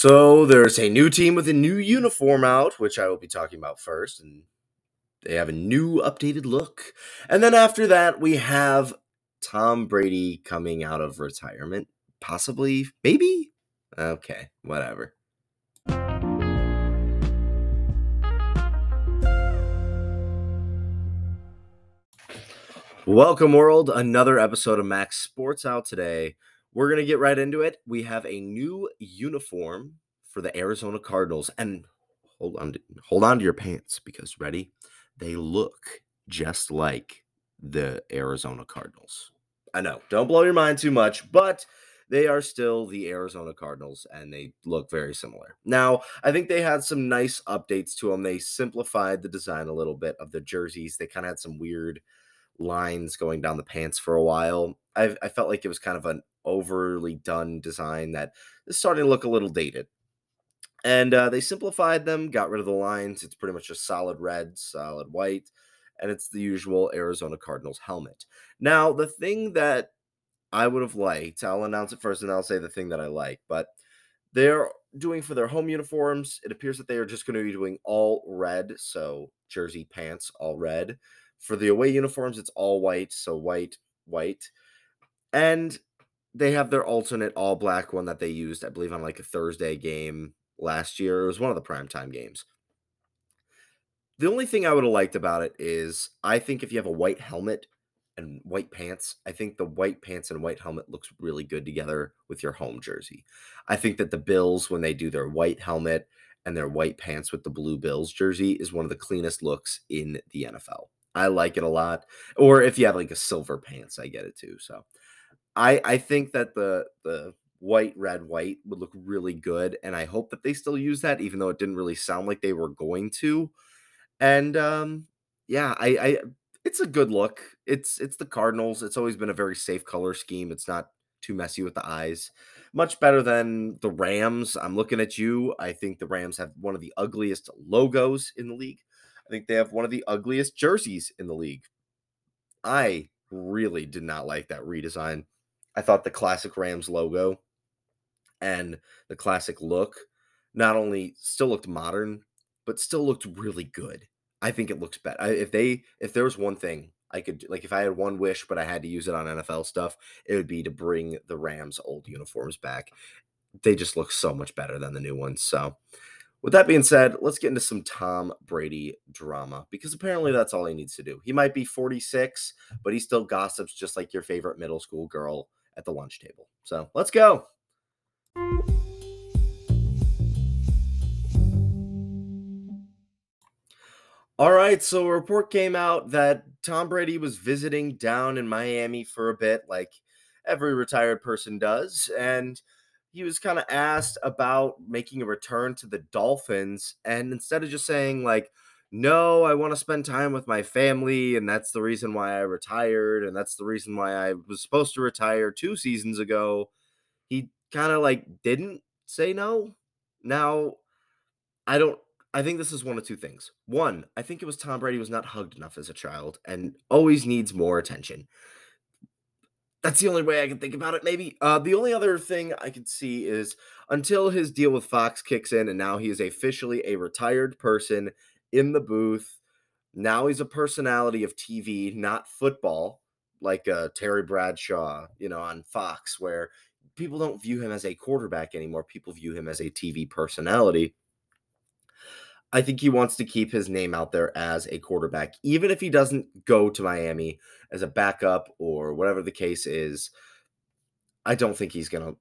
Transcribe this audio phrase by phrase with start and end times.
[0.00, 3.58] So there's a new team with a new uniform out, which I will be talking
[3.58, 4.44] about first, and
[5.24, 6.94] they have a new updated look.
[7.28, 8.94] And then after that, we have
[9.42, 11.88] Tom Brady coming out of retirement,
[12.20, 13.50] possibly, maybe.
[13.98, 15.14] Okay, whatever.
[23.04, 23.90] Welcome, world.
[23.90, 26.36] Another episode of Max'd Sports out today.
[26.78, 27.78] We're going to get right into it.
[27.88, 29.94] We have a new uniform
[30.30, 31.50] for the Arizona Cardinals.
[31.58, 31.84] And
[32.38, 34.70] hold on to, hold on to your pants because ready?
[35.16, 35.74] They look
[36.28, 37.24] just like
[37.60, 39.32] the Arizona Cardinals.
[39.74, 40.02] I know.
[40.08, 41.66] Don't blow your mind too much, but
[42.10, 45.56] they are still the Arizona Cardinals and they look very similar.
[45.64, 48.22] Now, I think they had some nice updates to them.
[48.22, 50.96] They simplified the design a little bit of the jerseys.
[50.96, 52.00] They kind of had some weird
[52.60, 54.78] lines going down the pants for a while.
[54.94, 58.32] I, I felt like it was kind of an overly done design that
[58.66, 59.86] is starting to look a little dated.
[60.84, 63.22] And uh, they simplified them, got rid of the lines.
[63.22, 65.50] It's pretty much just solid red, solid white,
[66.00, 68.24] and it's the usual Arizona Cardinals helmet.
[68.60, 69.90] Now, the thing that
[70.52, 73.06] I would have liked, I'll announce it first and I'll say the thing that I
[73.06, 73.66] like, but
[74.32, 77.52] they're doing for their home uniforms, it appears that they are just going to be
[77.52, 80.98] doing all red, so jersey pants all red.
[81.38, 84.48] For the away uniforms, it's all white, so white, white.
[85.32, 85.76] And
[86.34, 89.24] they have their alternate all black one that they used, I believe, on like a
[89.24, 91.24] Thursday game last year.
[91.24, 92.44] It was one of the primetime games.
[94.18, 96.86] The only thing I would have liked about it is I think if you have
[96.86, 97.66] a white helmet
[98.16, 102.14] and white pants, I think the white pants and white helmet looks really good together
[102.28, 103.24] with your home jersey.
[103.68, 106.08] I think that the Bills, when they do their white helmet
[106.44, 109.80] and their white pants with the blue Bills jersey, is one of the cleanest looks
[109.88, 110.86] in the NFL.
[111.14, 112.04] I like it a lot.
[112.36, 114.56] Or if you have like a silver pants, I get it too.
[114.58, 114.84] So
[115.58, 120.06] I I think that the the white red white would look really good and I
[120.06, 122.70] hope that they still use that even though it didn't really sound like they were
[122.70, 123.50] going to.
[124.20, 125.06] And um
[125.48, 126.18] yeah, I I
[126.64, 127.40] it's a good look.
[127.66, 128.82] It's it's the Cardinals.
[128.82, 130.52] It's always been a very safe color scheme.
[130.52, 130.88] It's not
[131.22, 132.30] too messy with the eyes.
[132.74, 134.56] Much better than the Rams.
[134.56, 135.54] I'm looking at you.
[135.58, 138.80] I think the Rams have one of the ugliest logos in the league.
[139.26, 141.64] I think they have one of the ugliest jerseys in the league.
[142.64, 145.24] I really did not like that redesign.
[145.78, 147.38] I thought the classic Rams logo
[148.40, 149.94] and the classic look
[150.52, 152.22] not only still looked modern,
[152.66, 154.08] but still looked really good.
[154.42, 155.32] I think it looks better.
[155.32, 158.44] If they, if there was one thing I could, like, if I had one wish,
[158.48, 159.96] but I had to use it on NFL stuff,
[160.26, 162.90] it would be to bring the Rams' old uniforms back.
[163.62, 165.42] They just look so much better than the new ones.
[165.42, 165.76] So,
[166.42, 170.66] with that being said, let's get into some Tom Brady drama because apparently that's all
[170.66, 171.20] he needs to do.
[171.24, 172.52] He might be 46,
[172.82, 176.48] but he still gossips just like your favorite middle school girl at the lunch table.
[176.64, 177.46] So let's go.
[184.40, 189.02] All right, so a report came out that Tom Brady was visiting down in Miami
[189.02, 189.92] for a bit, like
[190.46, 192.10] every retired person does.
[192.16, 192.60] And
[193.10, 196.94] he was kind of asked about making a return to the Dolphins.
[197.04, 198.52] And instead of just saying, like,
[198.90, 202.40] no, I want to spend time with my family, and that's the reason why I
[202.40, 206.70] retired, and that's the reason why I was supposed to retire two seasons ago.
[207.28, 209.74] He kind of like didn't say no.
[210.22, 210.74] Now,
[211.66, 211.98] I don't
[212.34, 213.52] I think this is one of two things.
[213.66, 216.74] One, I think it was Tom Brady was not hugged enough as a child and
[216.90, 218.28] always needs more attention.
[219.82, 221.36] That's the only way I can think about it, maybe.
[221.40, 223.56] Uh, the only other thing I could see is
[223.88, 228.10] until his deal with Fox kicks in and now he is officially a retired person
[228.52, 229.38] in the booth.
[229.94, 233.00] Now he's a personality of TV, not football,
[233.40, 236.50] like uh, Terry Bradshaw, you know, on Fox, where
[236.96, 238.84] people don't view him as a quarterback anymore.
[238.84, 240.94] People view him as a TV personality.
[242.52, 245.80] I think he wants to keep his name out there as a quarterback, even if
[245.80, 247.38] he doesn't go to Miami
[247.70, 250.10] as a backup or whatever the case is.
[251.26, 252.16] I don't think he's going to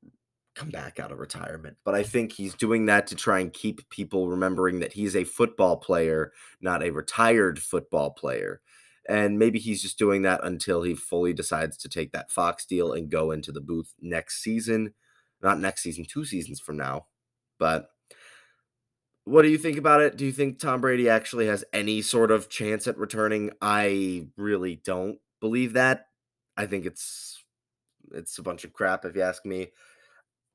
[0.58, 1.78] come back out of retirement.
[1.86, 5.24] But I think he's doing that to try and keep people remembering that he's a
[5.24, 8.62] football player, not a retired football player.
[9.08, 12.92] And maybe he's just doing that until he fully decides to take that Fox deal
[12.92, 14.94] and go into the booth next season.
[15.42, 17.06] Not next season, two seasons from now.
[17.60, 17.90] But
[19.24, 20.18] what do you think about it?
[20.18, 23.52] Do you think Tom Brady actually has any sort of chance at returning?
[23.62, 26.08] I really don't believe that.
[26.58, 27.44] I think it's
[28.12, 29.68] it's a bunch of crap if you ask me.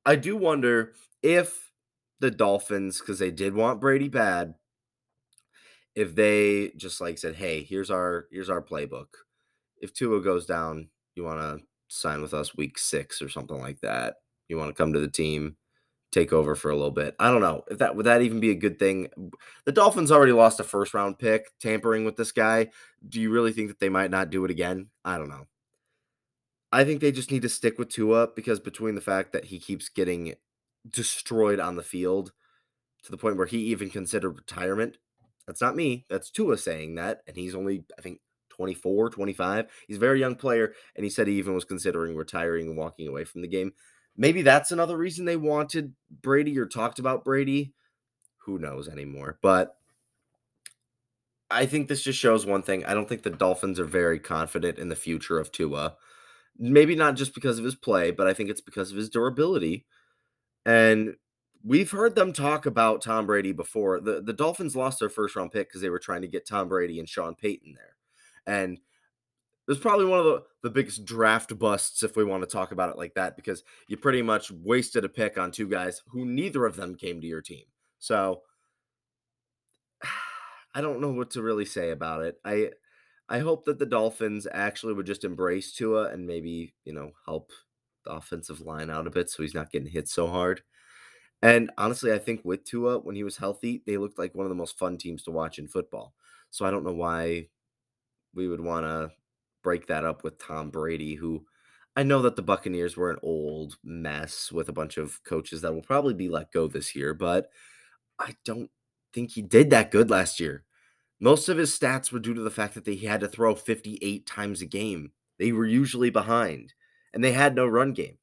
[0.05, 1.73] I do wonder if
[2.21, 4.55] the Dolphins, because they did want Brady bad,
[5.95, 9.09] if they just like said, "Hey, here's our here's our playbook.
[9.81, 13.81] If Tua goes down, you want to sign with us week six or something like
[13.83, 14.17] that.
[14.49, 15.57] You want to come to the team,
[16.13, 17.17] take over for a little bit.
[17.21, 19.09] I don't know if that would that even be a good thing.
[19.67, 22.71] The Dolphins already lost a first round pick tampering with this guy.
[23.09, 24.89] Do you really think that they might not do it again?
[25.05, 25.47] I don't know.
[26.73, 29.59] I think they just need to stick with Tua because between the fact that he
[29.59, 30.35] keeps getting
[30.89, 32.33] destroyed on the field
[33.05, 34.97] to the point where he even considered retirement.
[35.47, 36.07] That's not me.
[36.09, 37.23] That's Tua saying that.
[37.27, 38.21] And he's only, I think,
[38.51, 39.67] 24, 25.
[39.87, 40.73] He's a very young player.
[40.97, 43.73] And he said he even was considering retiring and walking away from the game.
[44.17, 47.75] Maybe that's another reason they wanted Brady or talked about Brady.
[48.45, 49.39] Who knows anymore?
[49.43, 49.77] But
[51.51, 52.85] I think this just shows one thing.
[52.85, 55.97] I don't think the Dolphins are very confident in the future of Tua.
[56.59, 59.87] Maybe not just because of his play, but I think it's because of his durability.
[60.65, 61.17] And
[61.65, 64.01] we've heard them talk about Tom Brady before.
[64.01, 66.69] The the Dolphins lost their first round pick because they were trying to get Tom
[66.69, 67.97] Brady and Sean Payton there.
[68.47, 72.49] And it was probably one of the, the biggest draft busts if we want to
[72.49, 76.03] talk about it like that, because you pretty much wasted a pick on two guys
[76.09, 77.65] who neither of them came to your team.
[77.99, 78.43] So
[80.75, 82.39] I don't know what to really say about it.
[82.45, 82.71] I
[83.29, 87.51] I hope that the Dolphins actually would just embrace Tua and maybe, you know, help
[88.05, 90.63] the offensive line out a bit so he's not getting hit so hard.
[91.41, 94.51] And honestly, I think with Tua, when he was healthy, they looked like one of
[94.51, 96.15] the most fun teams to watch in football.
[96.51, 97.49] So I don't know why
[98.35, 99.11] we would want to
[99.63, 101.45] break that up with Tom Brady, who
[101.97, 105.75] I know that the Buccaneers were an old mess with a bunch of coaches that
[105.75, 107.51] will probably be let go this year, but
[108.19, 108.71] I don't
[109.13, 110.65] think he did that good last year.
[111.23, 114.27] Most of his stats were due to the fact that they had to throw 58
[114.27, 115.13] times a game.
[115.39, 116.75] They were usually behind
[117.15, 118.19] and they had no run game.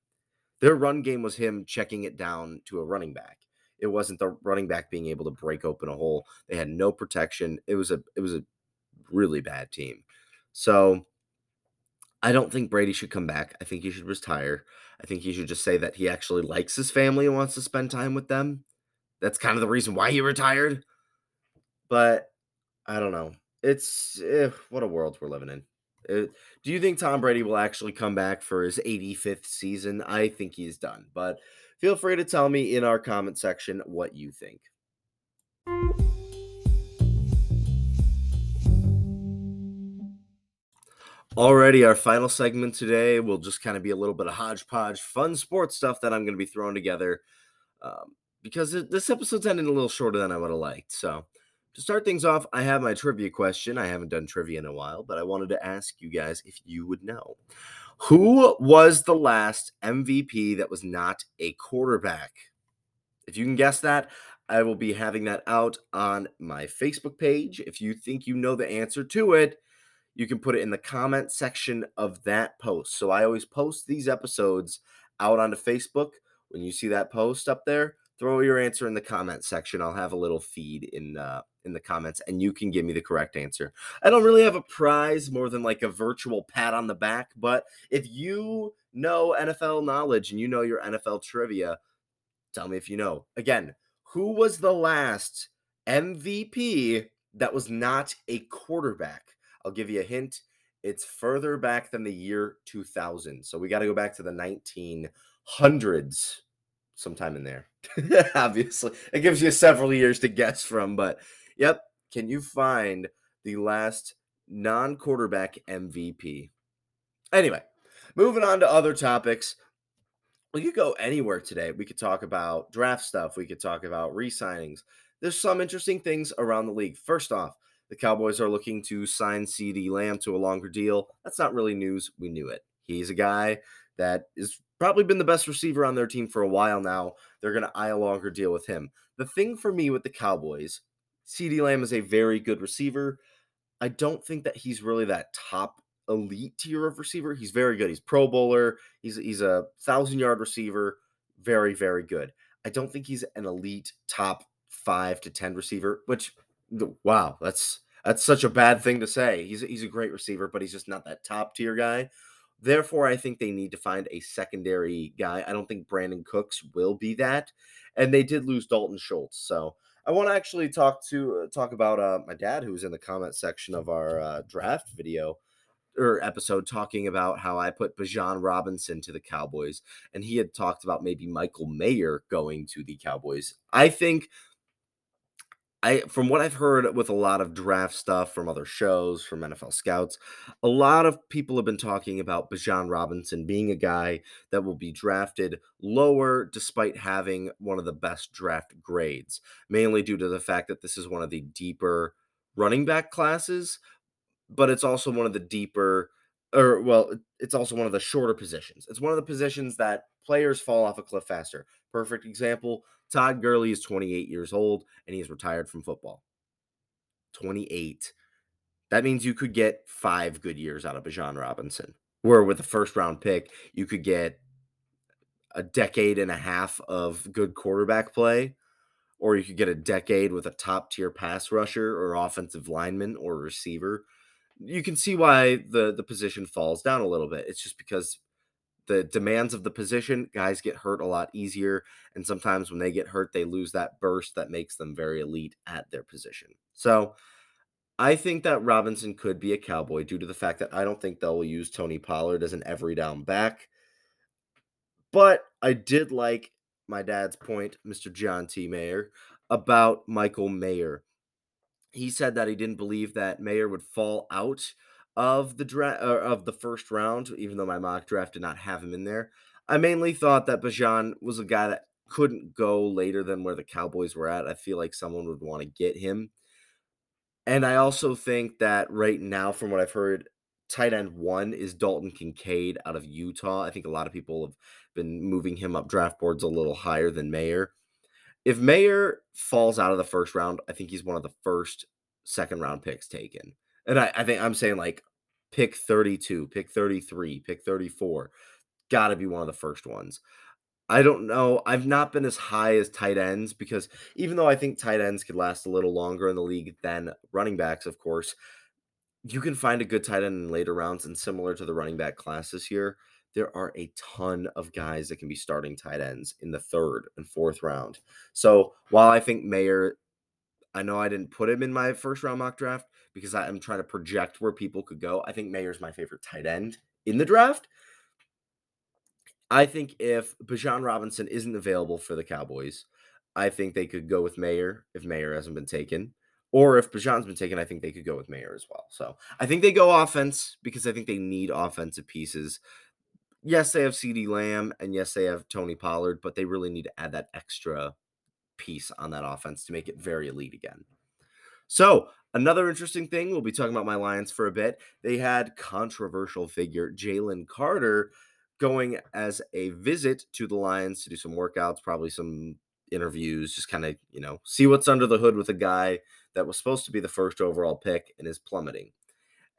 [0.59, 3.37] Their run game was him checking it down to a running back.
[3.79, 6.25] It wasn't the running back being able to break open a hole.
[6.49, 7.59] They had no protection.
[7.67, 8.43] It was a it was a
[9.09, 10.03] really bad team.
[10.51, 11.05] So
[12.21, 13.55] I don't think Brady should come back.
[13.61, 14.65] I think he should retire.
[15.01, 17.61] I think he should just say that he actually likes his family and wants to
[17.61, 18.65] spend time with them.
[19.21, 20.83] That's kind of the reason why he retired.
[21.89, 22.29] But
[22.89, 23.33] I don't know.
[23.61, 25.61] It's eh, what a world we're living in.
[26.09, 26.27] Uh,
[26.63, 30.01] do you think Tom Brady will actually come back for his 85th season?
[30.01, 31.37] I think he's done, but
[31.77, 34.61] feel free to tell me in our comment section what you think.
[41.37, 44.99] Alrighty, our final segment today will just kind of be a little bit of hodgepodge,
[44.99, 47.21] fun sports stuff that I'm going to be throwing together
[47.83, 50.91] um, because this episode's ending a little shorter than I would have liked.
[50.91, 51.27] So,
[51.75, 53.77] to start things off, I have my trivia question.
[53.77, 56.59] I haven't done trivia in a while, but I wanted to ask you guys if
[56.65, 57.37] you would know.
[58.03, 62.31] Who was the last MVP that was not a quarterback?
[63.27, 64.09] If you can guess that,
[64.47, 67.59] I will be having that out on my Facebook page.
[67.59, 69.61] If you think you know the answer to it,
[70.15, 72.97] you can put it in the comment section of that post.
[72.97, 74.79] So I always post these episodes
[75.19, 76.11] out onto Facebook.
[76.49, 79.81] When you see that post up there, throw your answer in the comment section.
[79.81, 82.93] I'll have a little feed in uh, in the comments, and you can give me
[82.93, 83.73] the correct answer.
[84.03, 87.29] I don't really have a prize more than like a virtual pat on the back,
[87.35, 91.79] but if you know NFL knowledge and you know your NFL trivia,
[92.53, 93.25] tell me if you know.
[93.37, 95.49] Again, who was the last
[95.87, 99.23] MVP that was not a quarterback?
[99.63, 100.41] I'll give you a hint.
[100.81, 103.45] It's further back than the year 2000.
[103.45, 106.35] So we got to go back to the 1900s
[106.95, 107.68] sometime in there.
[108.35, 111.19] Obviously, it gives you several years to guess from, but
[111.57, 111.81] yep.
[112.11, 113.07] Can you find
[113.43, 114.15] the last
[114.47, 116.49] non quarterback MVP?
[117.31, 117.61] Anyway,
[118.15, 119.55] moving on to other topics.
[120.53, 121.71] We could go anywhere today.
[121.71, 123.37] We could talk about draft stuff.
[123.37, 124.79] We could talk about re signings.
[125.21, 126.97] There's some interesting things around the league.
[126.97, 127.55] First off,
[127.89, 131.09] the Cowboys are looking to sign CeeDee Lamb to a longer deal.
[131.23, 132.09] That's not really news.
[132.17, 132.63] We knew it.
[132.87, 133.59] He's a guy
[133.99, 137.13] that is probably been the best receiver on their team for a while now.
[137.41, 138.89] They're going to eye a longer deal with him.
[139.17, 140.81] The thing for me with the Cowboys,
[141.27, 143.19] CeeDee Lamb is a very good receiver.
[143.81, 147.33] I don't think that he's really that top elite tier of receiver.
[147.35, 147.89] He's very good.
[147.89, 148.77] He's pro bowler.
[149.01, 150.97] He's he's a thousand yard receiver.
[151.41, 152.33] Very, very good.
[152.65, 156.33] I don't think he's an elite top five to ten receiver, which
[157.03, 159.45] wow, that's that's such a bad thing to say.
[159.45, 162.09] He's he's a great receiver, but he's just not that top tier guy.
[162.61, 165.43] Therefore, I think they need to find a secondary guy.
[165.47, 167.51] I don't think Brandin Cooks will be that,
[167.95, 169.37] and they did lose Dalton Schultz.
[169.37, 169.75] So
[170.05, 172.91] I want to actually talk to uh, talk about uh, my dad, who was in
[172.91, 175.37] the comment section of our uh, draft video
[175.97, 179.81] or episode, talking about how I put Bijan Robinson to the Cowboys,
[180.13, 183.55] and he had talked about maybe Michael Mayer going to the Cowboys.
[183.71, 184.29] I think
[185.81, 189.41] I from what I've heard with a lot of draft stuff from other shows, from
[189.41, 190.17] NFL scouts,
[190.61, 194.21] a lot of people have been talking about Bijan Robinson being a guy
[194.51, 200.17] that will be drafted lower despite having one of the best draft grades, mainly due
[200.17, 202.13] to the fact that this is one of the deeper
[202.57, 203.79] running back classes,
[204.49, 206.11] but it's also one of the deeper
[206.53, 208.87] or well, it's also one of the shorter positions.
[208.89, 211.65] It's one of the positions that players fall off a cliff faster.
[211.91, 216.23] Perfect example Todd Gurley is 28 years old and he's retired from football.
[217.33, 218.13] 28.
[218.91, 221.95] That means you could get five good years out of Bijan Robinson.
[222.21, 224.39] Where with a first round pick, you could get
[225.55, 228.55] a decade and a half of good quarterback play,
[229.19, 233.15] or you could get a decade with a top tier pass rusher or offensive lineman
[233.15, 234.03] or receiver.
[234.59, 237.45] You can see why the the position falls down a little bit.
[237.47, 238.19] It's just because
[238.89, 241.83] the demands of the position, guys get hurt a lot easier.
[242.15, 245.55] And sometimes when they get hurt, they lose that burst that makes them very elite
[245.67, 246.49] at their position.
[246.73, 247.13] So
[247.99, 250.99] I think that Robinson could be a cowboy due to the fact that I don't
[250.99, 253.67] think they'll use Tony Pollard as an every down back.
[255.11, 256.51] But I did like
[256.87, 258.11] my dad's point, Mr.
[258.11, 258.67] John T.
[258.67, 259.11] Mayer,
[259.49, 261.03] about Michael Mayer.
[261.91, 264.73] He said that he didn't believe that Mayer would fall out
[265.15, 268.57] of the draft uh, of the first round, even though my mock draft did not
[268.57, 269.31] have him in there.
[269.67, 273.63] I mainly thought that Bijan was a guy that couldn't go later than where the
[273.63, 274.47] Cowboys were at.
[274.47, 276.31] I feel like someone would want to get him.
[277.45, 280.29] And I also think that right now, from what I've heard,
[280.69, 283.63] tight end one is Dalton Kincaid out of Utah.
[283.63, 284.55] I think a lot of people have
[284.95, 287.71] been moving him up draft boards a little higher than Mayer.
[288.45, 291.85] If Mayer falls out of the first round, I think he's one of the first
[292.23, 293.53] second round picks taken.
[293.85, 295.03] And I, I think I'm saying like
[295.51, 298.31] pick 32, pick 33, pick 34.
[298.89, 300.19] Got to be one of the first ones.
[300.91, 301.61] I don't know.
[301.67, 305.23] I've not been as high as tight ends because even though I think tight ends
[305.23, 308.35] could last a little longer in the league than running backs, of course,
[309.23, 311.05] you can find a good tight end in later rounds.
[311.05, 312.97] And similar to the running back class this year,
[313.35, 317.09] there are a ton of guys that can be starting tight ends in the third
[317.17, 317.99] and fourth round.
[318.33, 319.97] So while I think Mayer,
[320.73, 323.79] I know I didn't put him in my first round mock draft, because I'm trying
[323.79, 325.23] to project where people could go.
[325.25, 327.67] I think Mayer's my favorite tight end in the draft.
[329.51, 332.85] I think if Bijan Robinson isn't available for the Cowboys,
[333.35, 336.13] I think they could go with Mayer if Mayer hasn't been taken.
[336.51, 338.85] Or if Bijan's been taken, I think they could go with Mayer as well.
[338.89, 342.59] So I think they go offense because I think they need offensive pieces.
[343.43, 346.83] Yes, they have CeeDee Lamb and yes, they have Tony Pollard, but they really need
[346.83, 347.95] to add that extra
[348.57, 350.85] piece on that offense to make it very elite again.
[351.67, 354.79] So Another interesting thing, we'll be talking about my Lions for a bit.
[355.03, 358.11] They had controversial figure Jalen Carter
[358.59, 362.57] going as a visit to the Lions to do some workouts, probably some
[362.91, 365.99] interviews, just kind of, you know, see what's under the hood with a guy
[366.35, 368.91] that was supposed to be the first overall pick and is plummeting.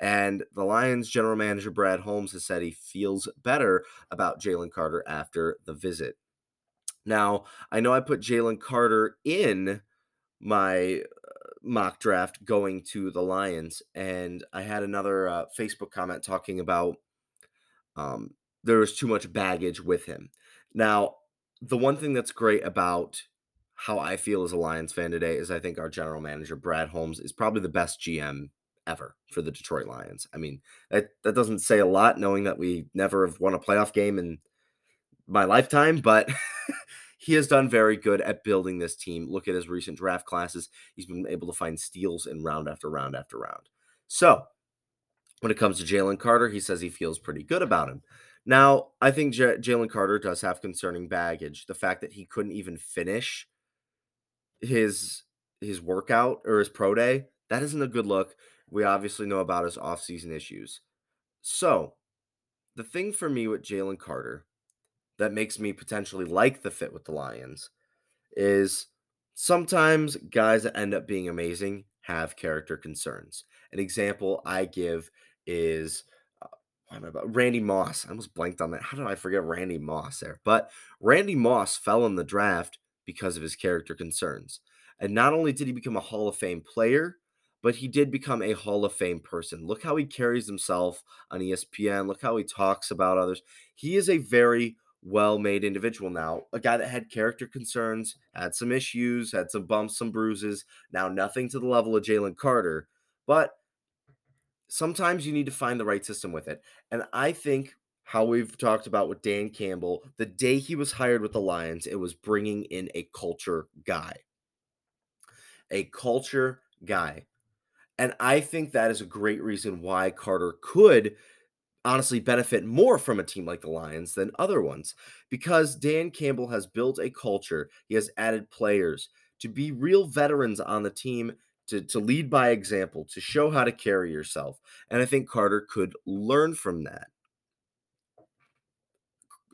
[0.01, 5.05] And the Lions general manager, Brad Holmes, has said he feels better about Jalen Carter
[5.07, 6.17] after the visit.
[7.05, 9.83] Now, I know I put Jalen Carter in
[10.41, 11.03] my
[11.63, 16.97] mock draft going to the Lions, and I had another uh, Facebook comment talking about
[17.95, 18.31] um,
[18.65, 20.31] there was too much baggage with him.
[20.73, 21.17] Now,
[21.61, 23.23] the one thing that's great about
[23.75, 26.89] how I feel as a Lions fan today is I think our general manager Brad
[26.89, 28.49] Holmes is probably the best GM
[28.91, 30.27] ever for the Detroit Lions.
[30.35, 33.59] I mean, that that doesn't say a lot knowing that we never have won a
[33.59, 34.39] playoff game in
[35.27, 36.29] my lifetime, but
[37.19, 39.31] he has done very good at building this team.
[39.31, 40.69] Look at his recent draft classes.
[40.95, 43.69] He's been able to find steals in round after round after round.
[44.09, 44.43] So,
[45.41, 48.03] when it comes to Jalen Carter, he says he feels pretty good about him.
[48.45, 51.67] Now, I think J- Jalen Carter does have concerning baggage.
[51.67, 53.47] The fact that he couldn't even finish
[54.61, 55.23] his
[55.61, 58.35] his workout or his pro day, that isn't a good look.
[58.71, 60.81] We obviously know about his offseason issues.
[61.41, 61.95] So,
[62.77, 64.47] the thing for me with Jalen Carter
[65.19, 67.71] that makes me potentially like the fit with the Lions
[68.37, 68.87] is
[69.35, 73.45] sometimes guys that end up being amazing have character concerns.
[73.73, 75.11] An example I give
[75.47, 76.05] is
[76.43, 78.07] uh, about Randy Moss.
[78.07, 78.83] I almost blanked on that.
[78.83, 80.41] How did I forget Randy Moss there?
[80.45, 84.61] But Randy Moss fell in the draft because of his character concerns.
[84.99, 87.17] And not only did he become a Hall of Fame player,
[87.63, 89.67] but he did become a Hall of Fame person.
[89.67, 92.07] Look how he carries himself on ESPN.
[92.07, 93.43] Look how he talks about others.
[93.75, 96.43] He is a very well made individual now.
[96.53, 100.65] A guy that had character concerns, had some issues, had some bumps, some bruises.
[100.93, 102.89] Now, nothing to the level of Jalen Carter,
[103.27, 103.53] but
[104.69, 106.63] sometimes you need to find the right system with it.
[106.91, 111.23] And I think how we've talked about with Dan Campbell, the day he was hired
[111.23, 114.17] with the Lions, it was bringing in a culture guy.
[115.71, 117.27] a culture guy.
[118.01, 121.17] And I think that is a great reason why Carter could
[121.85, 124.95] honestly benefit more from a team like the Lions than other ones
[125.29, 127.69] because Dan Campbell has built a culture.
[127.89, 131.33] He has added players to be real veterans on the team,
[131.67, 134.59] to, to lead by example, to show how to carry yourself.
[134.89, 137.09] And I think Carter could learn from that.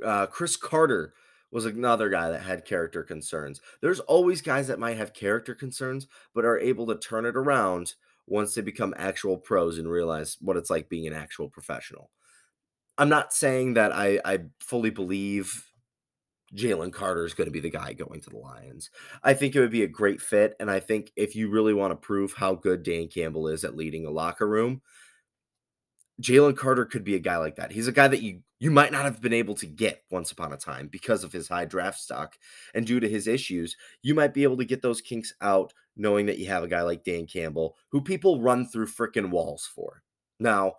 [0.05, 1.15] Uh, Cris Carter
[1.51, 3.61] was another guy that had character concerns.
[3.81, 7.95] There's always guys that might have character concerns, but are able to turn it around
[8.27, 12.11] once they become actual pros and realize what it's like being an actual professional.
[12.99, 15.67] I'm not saying that I, I fully believe
[16.55, 18.91] Jalen Carter is going to be the guy going to the Lions.
[19.23, 20.55] I think it would be a great fit.
[20.61, 23.77] And I think if you really want to prove how good Dan Campbell is at
[23.77, 24.81] leading a locker room,
[26.23, 27.73] Jalen Carter could be a guy like that.
[27.73, 30.51] He's a guy that you you might not have been able to get once upon
[30.51, 32.39] a time because of his high draft stock
[32.75, 33.77] and due to his issues.
[34.01, 36.83] You might be able to get those kinks out knowing that you have a guy
[36.83, 40.03] like Dan Campbell who people run through freaking walls for.
[40.39, 40.75] Now,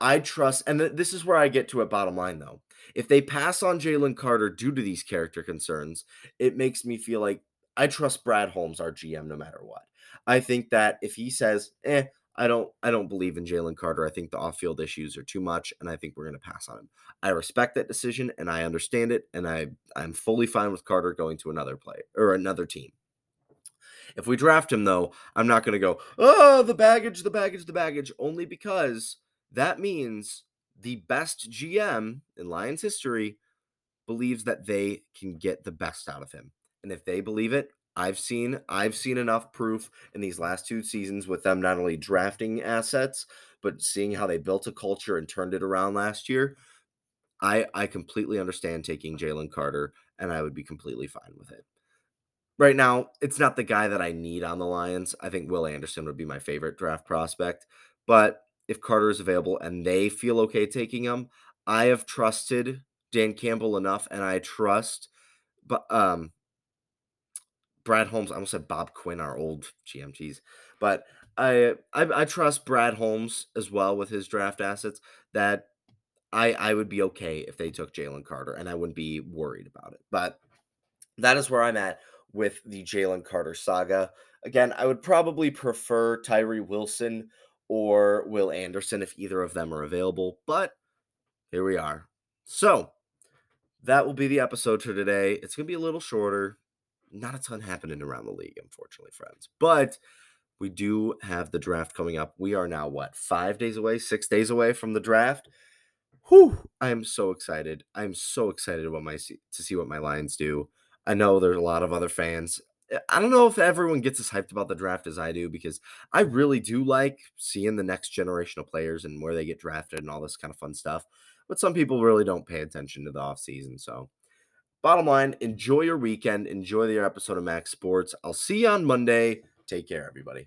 [0.00, 2.60] I trust, and th- this is where I get to a bottom line though.
[2.94, 6.04] If they pass on Jalen Carter due to these character concerns,
[6.38, 7.42] it makes me feel like
[7.76, 9.82] I trust Brad Holmes, our GM, no matter what.
[10.26, 12.04] I think that if he says, eh,
[12.36, 14.06] I don't I don't believe in Jalen Carter.
[14.06, 16.78] I think the off-field issues are too much, and I think we're gonna pass on
[16.78, 16.88] him.
[17.22, 21.12] I respect that decision and I understand it, and I I'm fully fine with Carter
[21.12, 22.92] going to another play or another team.
[24.16, 27.72] If we draft him, though, I'm not gonna go, oh, the baggage, the baggage, the
[27.72, 29.16] baggage, only because
[29.52, 30.44] that means
[30.78, 33.38] the best GM in Lions history
[34.06, 36.52] believes that they can get the best out of him.
[36.82, 40.82] And if they believe it, I've seen I've seen enough proof in these last two
[40.82, 43.26] seasons with them not only drafting assets,
[43.62, 46.56] but seeing how they built a culture and turned it around last year.
[47.42, 51.64] I I completely understand taking Jalen Carter, and I would be completely fine with it.
[52.60, 55.14] Right now, it's not the guy that I need on the Lions.
[55.18, 57.64] I think Will Anderson would be my favorite draft prospect,
[58.06, 61.30] but if Carter is available and they feel okay taking him.
[61.66, 65.08] I have trusted Dan Campbell enough, and I trust,
[65.66, 66.32] but um,
[67.82, 68.30] Brad Holmes.
[68.30, 70.40] I almost said Bob Quinn, our old GMGs,
[70.80, 71.04] but
[71.38, 75.00] I, I I trust Brad Holmes as well with his draft assets.
[75.32, 75.68] That
[76.32, 79.66] I I would be okay if they took Jalen Carter, and I wouldn't be worried
[79.66, 80.00] about it.
[80.10, 80.38] But
[81.18, 82.00] that is where I'm at
[82.32, 84.10] with the Jalen Carter saga.
[84.44, 87.28] Again, I would probably prefer Tyree Wilson
[87.68, 90.38] or Will Anderson if either of them are available.
[90.46, 90.72] But
[91.50, 92.08] here we are.
[92.44, 92.92] So
[93.82, 95.34] that will be the episode for today.
[95.34, 96.58] It's going to be a little shorter.
[97.12, 99.48] Not a ton happening around the league, unfortunately, friends.
[99.58, 99.98] But
[100.58, 102.34] we do have the draft coming up.
[102.38, 105.48] We are now, what, five days away, six days away from the draft?
[106.28, 107.84] Whew, I am so excited.
[107.94, 110.68] I'm so excited about my to see what my Lions do.
[111.10, 112.60] I know there's a lot of other fans
[112.92, 115.48] eh, I don't know if everyone gets as hyped about the draft as I do
[115.48, 115.80] because
[116.12, 119.98] I really do like seeing the next generation of players and where they get drafted
[119.98, 121.04] and all this kind of fun stuff.
[121.48, 123.80] But some people really don't pay attention to the offseason.
[123.80, 124.08] So,
[124.82, 126.46] bottom line, enjoy your weekend.
[126.46, 128.14] Enjoy your episode of Max'd Sports.
[128.22, 129.42] I'll see you on Monday.
[129.66, 130.46] Take care, everybody.